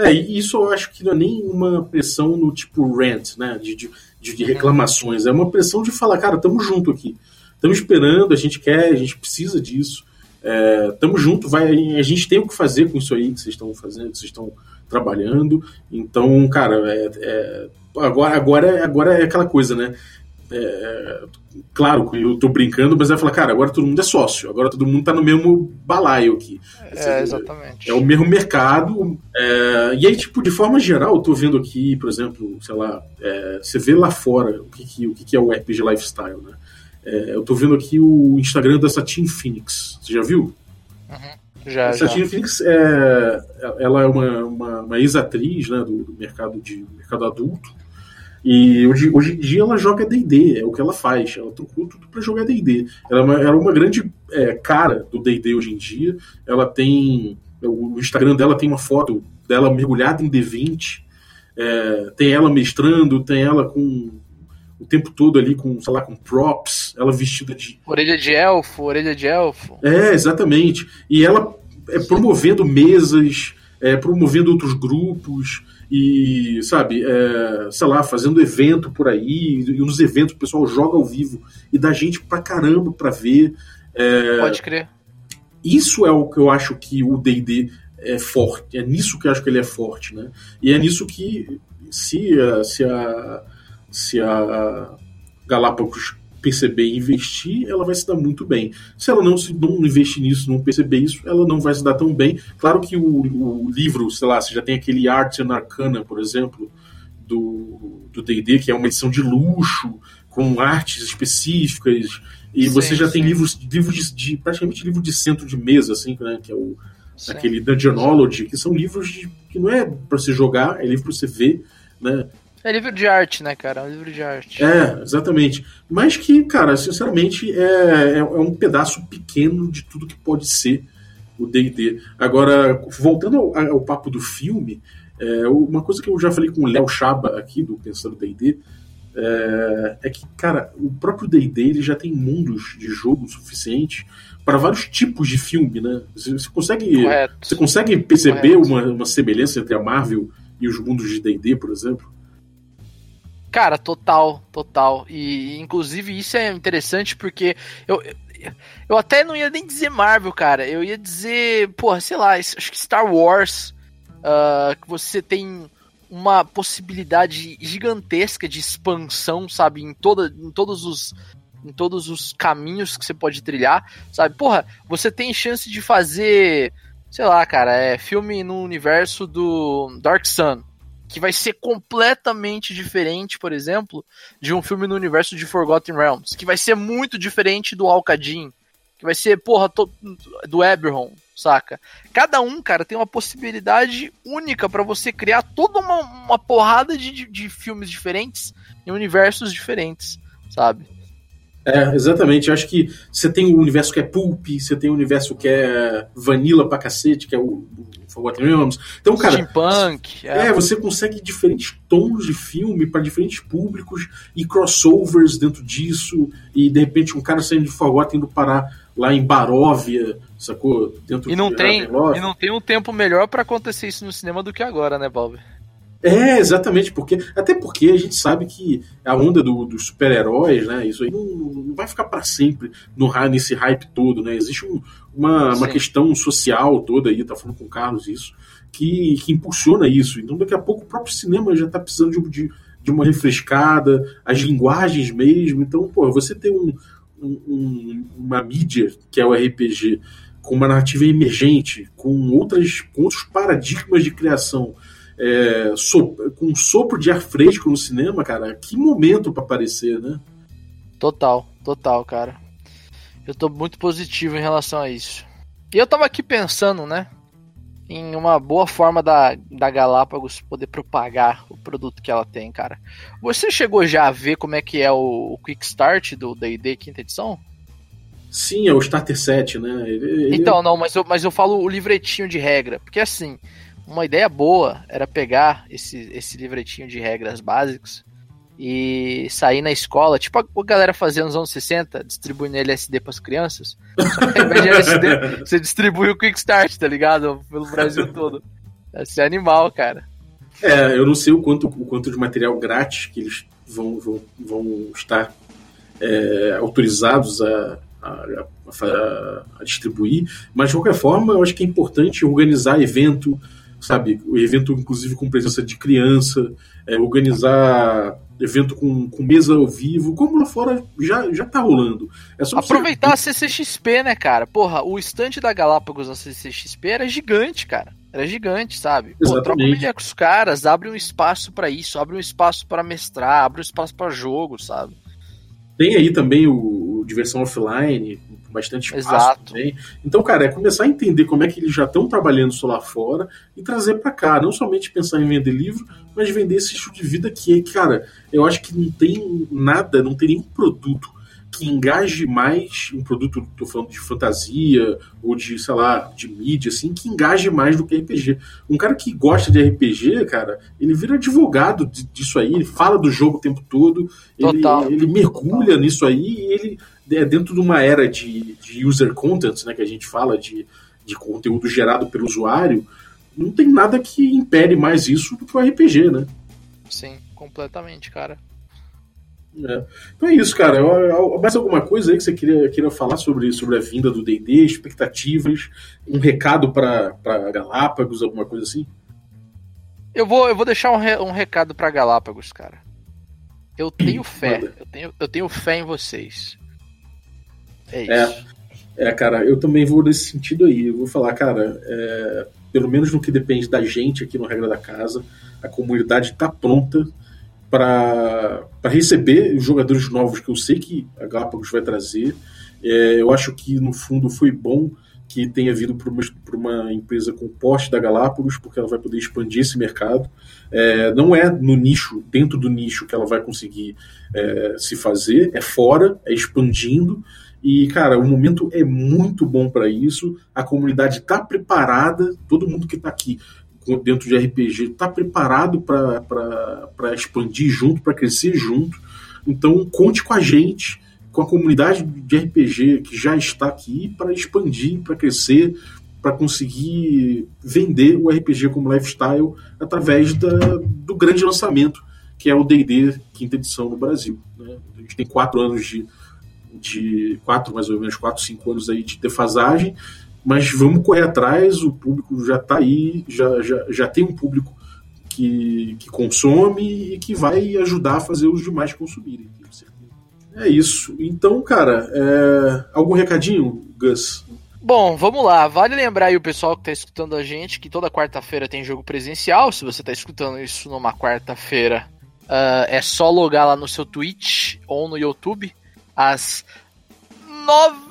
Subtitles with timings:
[0.00, 3.58] É, isso eu acho que não é nem uma pressão no tipo rant, né?
[3.62, 5.26] De, de, de reclamações.
[5.26, 7.16] É uma pressão de falar, cara, tamo junto aqui.
[7.54, 10.04] Estamos esperando, a gente quer, a gente precisa disso.
[10.42, 13.54] É, tamo junto, vai, a gente tem o que fazer com isso aí que vocês
[13.54, 14.50] estão fazendo, que vocês estão
[14.88, 15.62] trabalhando.
[15.92, 19.94] Então, cara, é, é, agora, agora, agora é aquela coisa, né?
[20.52, 21.24] É,
[21.72, 24.86] claro, eu tô brincando, mas vai falar, cara, agora todo mundo é sócio, agora todo
[24.86, 26.60] mundo tá no mesmo balaio aqui.
[26.92, 27.88] É, exatamente.
[27.88, 29.18] É o mesmo mercado.
[29.34, 33.02] É, e aí, tipo, de forma geral, eu tô vendo aqui, por exemplo, sei lá,
[33.20, 36.42] é, você vê lá fora o que, que, o que, que é o RPG Lifestyle,
[36.42, 36.54] né?
[37.04, 39.98] É, eu tô vendo aqui o Instagram da Satin Phoenix.
[40.02, 40.54] Você já viu?
[41.08, 41.40] Uhum.
[41.70, 42.26] Já, a Satin já.
[42.26, 43.42] Phoenix é,
[43.78, 47.74] ela é uma, uma, uma ex-atriz né, do, do, mercado de mercado adulto.
[48.44, 51.36] E hoje, hoje em dia ela joga DD, é o que ela faz.
[51.36, 52.86] Ela trocou tudo para jogar DD.
[53.10, 56.16] Ela, é uma, ela é uma grande é, cara do DD hoje em dia.
[56.46, 57.38] Ela tem.
[57.62, 61.02] O Instagram dela tem uma foto dela mergulhada em D20.
[61.56, 64.10] É, tem ela mestrando, tem ela com
[64.78, 67.78] o tempo todo ali com, sei lá, com props, ela vestida de.
[67.84, 69.78] Orelha de elfo, orelha de elfo.
[69.82, 70.88] É, exatamente.
[71.08, 71.54] E ela
[71.90, 79.08] é promovendo mesas, é, promovendo outros grupos e, sabe, é, sei lá, fazendo evento por
[79.08, 83.10] aí, e nos eventos o pessoal joga ao vivo e dá gente pra caramba pra
[83.10, 83.54] ver.
[83.94, 84.88] É, Pode crer.
[85.64, 89.32] Isso é o que eu acho que o D&D é forte, é nisso que eu
[89.32, 90.30] acho que ele é forte, né?
[90.62, 92.30] E é nisso que se,
[92.64, 93.42] se a
[93.90, 94.96] se a
[95.46, 98.72] Galápagos perceber e investir, ela vai se dar muito bem.
[98.96, 101.94] Se ela não, se não investir nisso, não perceber isso, ela não vai se dar
[101.94, 102.38] tão bem.
[102.58, 106.20] Claro que o, o livro, sei lá, você já tem aquele Art and Arcana, por
[106.20, 106.70] exemplo,
[107.26, 109.98] do D&D, que é uma edição de luxo,
[110.28, 112.20] com artes específicas,
[112.54, 113.14] e sim, você já sim.
[113.14, 116.54] tem livros, livros de, de, praticamente livro de centro de mesa, assim, né, que é
[116.54, 116.76] o
[117.16, 117.32] sim.
[117.32, 121.12] aquele Dungeonology, que são livros de, que não é para você jogar, é livro para
[121.12, 121.64] você ver,
[122.00, 122.26] né?
[122.62, 123.80] É livro de arte, né, cara?
[123.80, 124.62] É um livro de arte.
[124.62, 125.64] É, exatamente.
[125.88, 130.84] Mas que, cara, sinceramente, é, é, é um pedaço pequeno de tudo que pode ser
[131.38, 132.02] o D&D.
[132.18, 134.82] Agora, voltando ao, ao, papo do filme,
[135.18, 138.58] é, uma coisa que eu já falei com o Léo Chaba aqui, do Pensando D&D,
[139.16, 144.06] é, é, que, cara, o próprio D&D ele já tem mundos de jogo suficiente
[144.44, 146.02] para vários tipos de filme, né?
[146.14, 147.34] Você, você consegue, Correto.
[147.42, 151.70] você consegue perceber uma, uma semelhança entre a Marvel e os mundos de D&D, por
[151.70, 152.19] exemplo?
[153.50, 155.04] Cara, total, total.
[155.08, 158.00] E inclusive isso é interessante porque eu,
[158.88, 160.66] eu até não ia nem dizer Marvel, cara.
[160.66, 163.74] Eu ia dizer, porra, sei lá, acho que Star Wars,
[164.18, 165.68] uh, que você tem
[166.08, 171.14] uma possibilidade gigantesca de expansão, sabe, em, toda, em todos os
[171.62, 174.34] em todos os caminhos que você pode trilhar, sabe?
[174.34, 176.72] Porra, você tem chance de fazer,
[177.10, 180.62] sei lá, cara, é filme no universo do Dark Sun,
[181.10, 184.04] que vai ser completamente diferente, por exemplo,
[184.40, 188.52] de um filme no universo de Forgotten Realms, que vai ser muito diferente do Alcadin,
[188.96, 189.90] que vai ser, porra, to,
[190.48, 191.80] do Eberron, saca?
[192.12, 197.10] Cada um, cara, tem uma possibilidade única para você criar toda uma, uma porrada de,
[197.10, 198.54] de, de filmes diferentes
[198.86, 200.18] em universos diferentes,
[200.48, 200.86] sabe?
[201.64, 202.48] É, exatamente.
[202.48, 205.48] Eu acho que você tem o universo que é pulp, você tem o universo que
[205.48, 207.66] é vanilla pra cacete, que é o,
[208.10, 208.78] Forgotten Realms.
[209.00, 209.34] Então, cara.
[209.34, 210.26] Steampunk.
[210.26, 210.48] É.
[210.48, 216.28] é, você consegue diferentes tons de filme para diferentes públicos e crossovers dentro disso.
[216.54, 220.94] E de repente um cara saindo de Forgotten indo parar lá em Baróvia, sacou?
[221.06, 224.42] Dentro e não tem E não tem um tempo melhor para acontecer isso no cinema
[224.42, 225.38] do que agora, né, Bob?
[226.02, 230.86] É, exatamente, porque até porque a gente sabe que a onda do, dos super-heróis, né?
[230.86, 234.34] Isso aí não, não vai ficar para sempre no, nesse hype todo, né?
[234.34, 234.80] Existe um,
[235.14, 238.32] uma, uma questão social toda aí, tá falando com o Carlos isso,
[238.72, 240.18] que, que impulsiona isso.
[240.20, 242.50] Então daqui a pouco o próprio cinema já tá precisando de, de,
[242.82, 245.62] de uma refrescada, as linguagens mesmo.
[245.62, 246.74] Então, pô, você tem um,
[247.22, 250.00] um, uma mídia que é o RPG
[250.40, 254.74] com uma narrativa emergente, com outras com outros paradigmas de criação
[255.22, 260.00] é, so, com um sopro de ar fresco no cinema, cara, que momento para aparecer,
[260.00, 260.18] né?
[260.98, 262.36] Total, total, cara.
[263.26, 265.26] Eu tô muito positivo em relação a isso.
[265.74, 267.06] E eu tava aqui pensando, né?
[267.86, 272.78] Em uma boa forma da, da Galápagos poder propagar o produto que ela tem, cara.
[273.20, 276.76] Você chegou já a ver como é que é o, o Quick Start do D&D
[276.76, 277.38] quinta edição?
[278.30, 279.82] Sim, é o Starter Set, né?
[279.86, 280.36] Ele, ele...
[280.36, 282.78] Então, não, mas eu, mas eu falo o livretinho de regra.
[282.78, 283.38] Porque assim,
[283.90, 288.04] uma ideia boa era pegar esse, esse livretinho de regras básicos
[288.58, 293.18] e sair na escola, tipo a galera fazia nos anos 60, distribuindo LSD para as
[293.18, 293.76] crianças.
[293.98, 297.40] Só que ao invés de LSD, você distribui o Quick Start, tá ligado?
[297.50, 298.42] Pelo Brasil todo.
[298.94, 300.04] Esse é animal, cara.
[300.62, 304.20] É, eu não sei o quanto, o quanto de material grátis que eles vão, vão,
[304.38, 305.32] vão estar
[305.98, 308.08] é, autorizados a, a,
[308.82, 313.40] a, a, distribuir, mas de qualquer forma eu acho que é importante organizar evento,
[313.80, 314.20] sabe?
[314.26, 316.52] O evento, inclusive, com presença de criança,
[316.86, 322.08] é, organizar evento com, com mesa ao vivo, como lá fora já, já tá rolando.
[322.38, 323.30] É Aproveitar você...
[323.30, 324.46] a CCXP, né, cara?
[324.46, 327.92] Porra, o estante da Galápagos na CCXP era gigante, cara.
[328.12, 329.14] Era gigante, sabe?
[329.22, 332.66] Pô, troca uma ideia com os caras, abre um espaço para isso, abre um espaço
[332.66, 334.96] para mestrar, abre um espaço para jogo, sabe?
[335.80, 339.44] Tem aí também o, o Diversão Offline, bastante espaço Exato.
[339.46, 339.74] também.
[340.04, 342.82] Então, cara, é começar a entender como é que eles já estão trabalhando isso lá
[342.82, 344.42] fora e trazer para cá.
[344.42, 348.06] Não somente pensar em vender livro, mas vender esse estilo de vida que é, cara,
[348.30, 351.08] eu acho que não tem nada, não tem nenhum produto
[351.50, 356.68] que engaje mais um produto, tô falando de fantasia ou de, sei lá, de mídia,
[356.68, 358.38] assim, que engaje mais do que RPG.
[358.68, 363.10] Um cara que gosta de RPG, cara, ele vira advogado disso aí, ele fala do
[363.10, 364.08] jogo o tempo todo,
[364.38, 365.80] ele, ele mergulha Total.
[365.80, 366.78] nisso aí e ele
[367.10, 370.64] é dentro de uma era de, de user content, né, que a gente fala de,
[371.04, 372.86] de conteúdo gerado pelo usuário,
[373.36, 376.26] não tem nada que impede mais isso do que o RPG, né?
[376.88, 378.38] Sim, completamente, cara.
[379.56, 379.84] É.
[380.16, 380.78] Então é isso, cara.
[381.40, 384.64] Mais alguma coisa aí que você queria, queria falar sobre, sobre a vinda do DD,
[384.64, 385.68] expectativas,
[386.06, 388.86] um recado para Galápagos, alguma coisa assim?
[390.14, 392.78] Eu vou, eu vou deixar um, re, um recado para Galápagos, cara.
[393.76, 394.60] Eu tenho fé.
[394.78, 396.56] Eu tenho, eu tenho fé em vocês.
[397.92, 398.12] É isso.
[398.96, 400.86] É, é, cara, eu também vou nesse sentido aí.
[400.86, 404.68] Eu vou falar, cara, é, pelo menos no que depende da gente aqui no Regra
[404.68, 405.24] da Casa,
[405.62, 407.06] a comunidade está pronta
[407.70, 412.34] para receber os jogadores novos que eu sei que a Galápagos vai trazer.
[412.82, 414.90] É, eu acho que, no fundo, foi bom
[415.28, 419.16] que tenha vindo para uma, uma, empresa com porte da Galápagos, porque ela vai poder
[419.16, 420.28] expandir esse mercado.
[420.72, 423.94] É, não é no nicho, dentro do nicho, que ela vai conseguir
[424.34, 427.22] é, se fazer, é fora, é expandindo.
[427.62, 430.36] E, cara, o momento é muito bom para isso.
[430.52, 433.38] A comunidade está preparada, todo mundo que está aqui
[433.98, 438.98] dentro de RPG está preparado para expandir junto, para crescer junto.
[439.46, 441.00] Então, conte com a gente,
[441.32, 445.76] com a comunidade de RPG que já está aqui para expandir, para crescer,
[446.20, 452.02] para conseguir vender o RPG como lifestyle através da, do grande lançamento
[452.40, 454.40] que é o D&D quinta edição no Brasil.
[454.58, 454.78] Né?
[454.96, 456.06] A gente tem quatro anos de,
[456.72, 459.94] de quatro mais ou menos quatro cinco anos aí de defasagem
[460.44, 464.74] mas vamos correr atrás, o público já está aí, já, já, já tem um público
[465.28, 469.48] que, que consome e que vai ajudar a fazer os demais consumirem.
[470.54, 471.14] É isso.
[471.18, 472.84] Então, cara, é...
[472.92, 474.44] algum recadinho, Gus?
[474.82, 475.68] Bom, vamos lá.
[475.68, 479.04] Vale lembrar aí o pessoal que está escutando a gente que toda quarta-feira tem jogo
[479.04, 479.70] presencial.
[479.70, 482.08] Se você está escutando isso numa quarta-feira,
[482.44, 485.72] uh, é só logar lá no seu Twitch ou no YouTube
[486.16, 486.64] às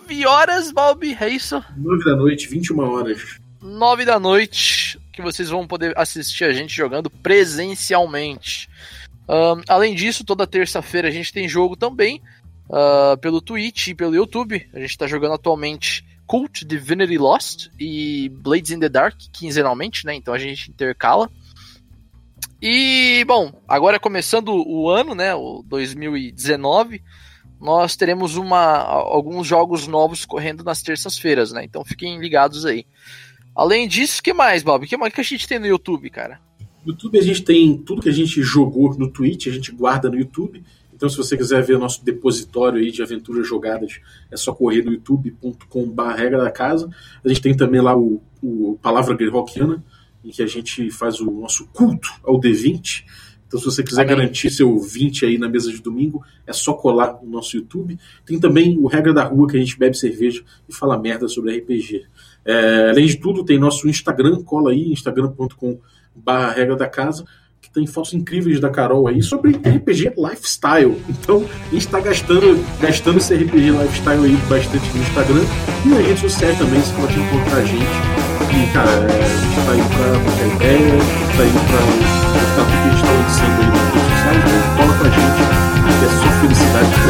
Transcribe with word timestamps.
9 0.09 0.25
horas, 0.25 0.71
Bob, 0.71 1.17
é 1.19 1.29
isso? 1.29 1.63
9 1.77 2.03
da 2.03 2.15
noite, 2.15 2.47
21 2.47 2.79
horas. 2.79 3.39
9 3.61 4.05
da 4.05 4.19
noite, 4.19 4.99
que 5.13 5.21
vocês 5.21 5.49
vão 5.49 5.67
poder 5.67 5.95
assistir 5.95 6.45
a 6.45 6.51
gente 6.51 6.75
jogando 6.75 7.11
presencialmente. 7.11 8.67
Um, 9.29 9.61
além 9.67 9.93
disso, 9.93 10.23
toda 10.23 10.47
terça-feira 10.47 11.07
a 11.07 11.11
gente 11.11 11.31
tem 11.31 11.47
jogo 11.47 11.75
também 11.75 12.23
uh, 12.69 13.15
pelo 13.19 13.39
Twitch 13.39 13.89
e 13.89 13.95
pelo 13.95 14.15
YouTube. 14.15 14.67
A 14.73 14.79
gente 14.79 14.89
está 14.89 15.05
jogando 15.05 15.35
atualmente 15.35 16.03
Cult 16.25 16.65
Divinity 16.65 17.19
Lost 17.19 17.67
e 17.79 18.29
Blades 18.29 18.71
in 18.71 18.79
the 18.79 18.89
Dark 18.89 19.15
quinzenalmente, 19.31 20.07
né? 20.07 20.15
Então 20.15 20.33
a 20.33 20.39
gente 20.39 20.71
intercala. 20.71 21.29
E, 22.59 23.23
bom, 23.27 23.53
agora 23.67 23.99
começando 23.99 24.49
o 24.49 24.89
ano, 24.89 25.13
né? 25.13 25.35
O 25.35 25.63
2019 25.67 27.03
nós 27.59 27.95
teremos 27.95 28.37
uma, 28.37 28.77
alguns 28.77 29.45
jogos 29.45 29.87
novos 29.87 30.25
correndo 30.25 30.63
nas 30.63 30.81
terças-feiras, 30.81 31.51
né? 31.51 31.63
Então 31.63 31.83
fiquem 31.83 32.19
ligados 32.19 32.65
aí. 32.65 32.85
Além 33.55 33.87
disso, 33.87 34.19
o 34.19 34.23
que 34.23 34.33
mais, 34.33 34.63
Bob? 34.63 34.85
O 34.85 34.87
que 34.87 34.95
mais 34.95 35.13
que 35.13 35.21
a 35.21 35.23
gente 35.23 35.47
tem 35.47 35.59
no 35.59 35.67
YouTube, 35.67 36.09
cara? 36.09 36.39
No 36.85 36.93
YouTube 36.93 37.19
a 37.19 37.23
gente 37.23 37.43
tem 37.43 37.77
tudo 37.77 38.01
que 38.01 38.09
a 38.09 38.13
gente 38.13 38.41
jogou 38.41 38.97
no 38.97 39.11
Twitch, 39.11 39.47
a 39.47 39.51
gente 39.51 39.71
guarda 39.71 40.09
no 40.09 40.17
YouTube. 40.17 40.63
Então, 40.93 41.09
se 41.09 41.17
você 41.17 41.37
quiser 41.37 41.63
ver 41.63 41.77
nosso 41.77 42.03
depositório 42.03 42.79
aí 42.79 42.91
de 42.91 43.01
aventuras 43.01 43.47
jogadas, 43.47 43.99
é 44.29 44.35
só 44.35 44.53
correr 44.53 44.83
no 44.83 44.91
youtube.com.br 44.91 46.03
regra 46.15 46.43
da 46.43 46.51
casa. 46.51 46.89
A 47.23 47.27
gente 47.27 47.41
tem 47.41 47.55
também 47.55 47.79
lá 47.79 47.97
o, 47.97 48.21
o 48.41 48.77
Palavra 48.81 49.15
Greyhawkiana, 49.15 49.83
em 50.23 50.29
que 50.29 50.41
a 50.41 50.47
gente 50.47 50.91
faz 50.91 51.21
o 51.21 51.31
nosso 51.31 51.67
culto 51.67 52.09
ao 52.23 52.39
D20 52.39 53.05
então, 53.49 53.59
se 53.59 53.65
você 53.65 53.81
quiser 53.81 54.03
Amém. 54.03 54.15
garantir 54.15 54.51
seu 54.51 54.77
20 54.77 55.25
aí 55.25 55.39
na 55.39 55.49
mesa 55.49 55.71
de 55.71 55.81
domingo, 55.81 56.23
é 56.45 56.53
só 56.53 56.71
colar 56.73 57.17
no 57.23 57.31
nosso 57.31 57.57
YouTube. 57.57 57.97
Tem 58.23 58.39
também 58.39 58.77
o 58.77 58.85
Regra 58.85 59.11
da 59.11 59.23
Rua, 59.23 59.47
que 59.47 59.57
a 59.57 59.59
gente 59.59 59.77
bebe 59.77 59.97
cerveja 59.97 60.43
e 60.69 60.73
fala 60.73 60.99
merda 60.99 61.27
sobre 61.27 61.57
RPG. 61.57 62.03
É, 62.45 62.91
além 62.91 63.07
de 63.07 63.17
tudo, 63.17 63.43
tem 63.43 63.57
nosso 63.57 63.89
Instagram, 63.89 64.43
cola 64.43 64.69
aí, 64.69 64.91
instagram.com 64.91 65.79
barra 66.15 66.51
regra 66.51 66.75
da 66.75 66.87
casa, 66.87 67.25
que 67.59 67.71
tem 67.71 67.87
fotos 67.87 68.13
incríveis 68.13 68.59
da 68.59 68.69
Carol 68.69 69.07
aí 69.07 69.23
sobre 69.23 69.53
RPG 69.53 70.13
Lifestyle. 70.15 70.95
Então, 71.09 71.43
a 71.43 71.73
gente 71.73 71.87
está 71.87 71.99
gastando, 71.99 72.63
gastando 72.79 73.17
esse 73.17 73.33
RPG 73.33 73.71
Lifestyle 73.71 74.25
aí 74.25 74.37
bastante 74.47 74.95
no 74.95 75.01
Instagram 75.01 75.43
e 75.85 75.89
nas 75.89 76.05
redes 76.05 76.19
sociais 76.19 76.57
também, 76.59 76.79
você 76.79 76.93
pode 76.93 77.19
encontrar 77.19 77.57
a 77.57 77.65
gente. 77.65 77.83
E, 78.51 78.73
cara, 78.73 78.91
a 78.91 79.07
gente 79.07 79.65
tá 79.65 79.71
aí 79.71 79.81
pra 79.95 80.11
trocar 80.23 80.55
ideia, 80.55 80.97
tá 81.35 81.43
aí 81.43 81.51
pra 81.51 82.18
tudo 82.31 82.65
que 82.65 82.73
a 82.73 82.81
gente 82.83 82.95
está 82.95 83.11
lançando 83.11 83.61
aí 83.61 83.67
nas 83.69 83.87
redes 83.93 84.07
sociais, 84.09 84.43
né? 84.45 84.57
cola 84.77 84.93
com 84.93 85.03
a 85.03 85.09
gente, 85.09 85.41
que 85.97 86.05
é 86.05 86.09
só 86.09 86.27
felicidade 86.41 87.08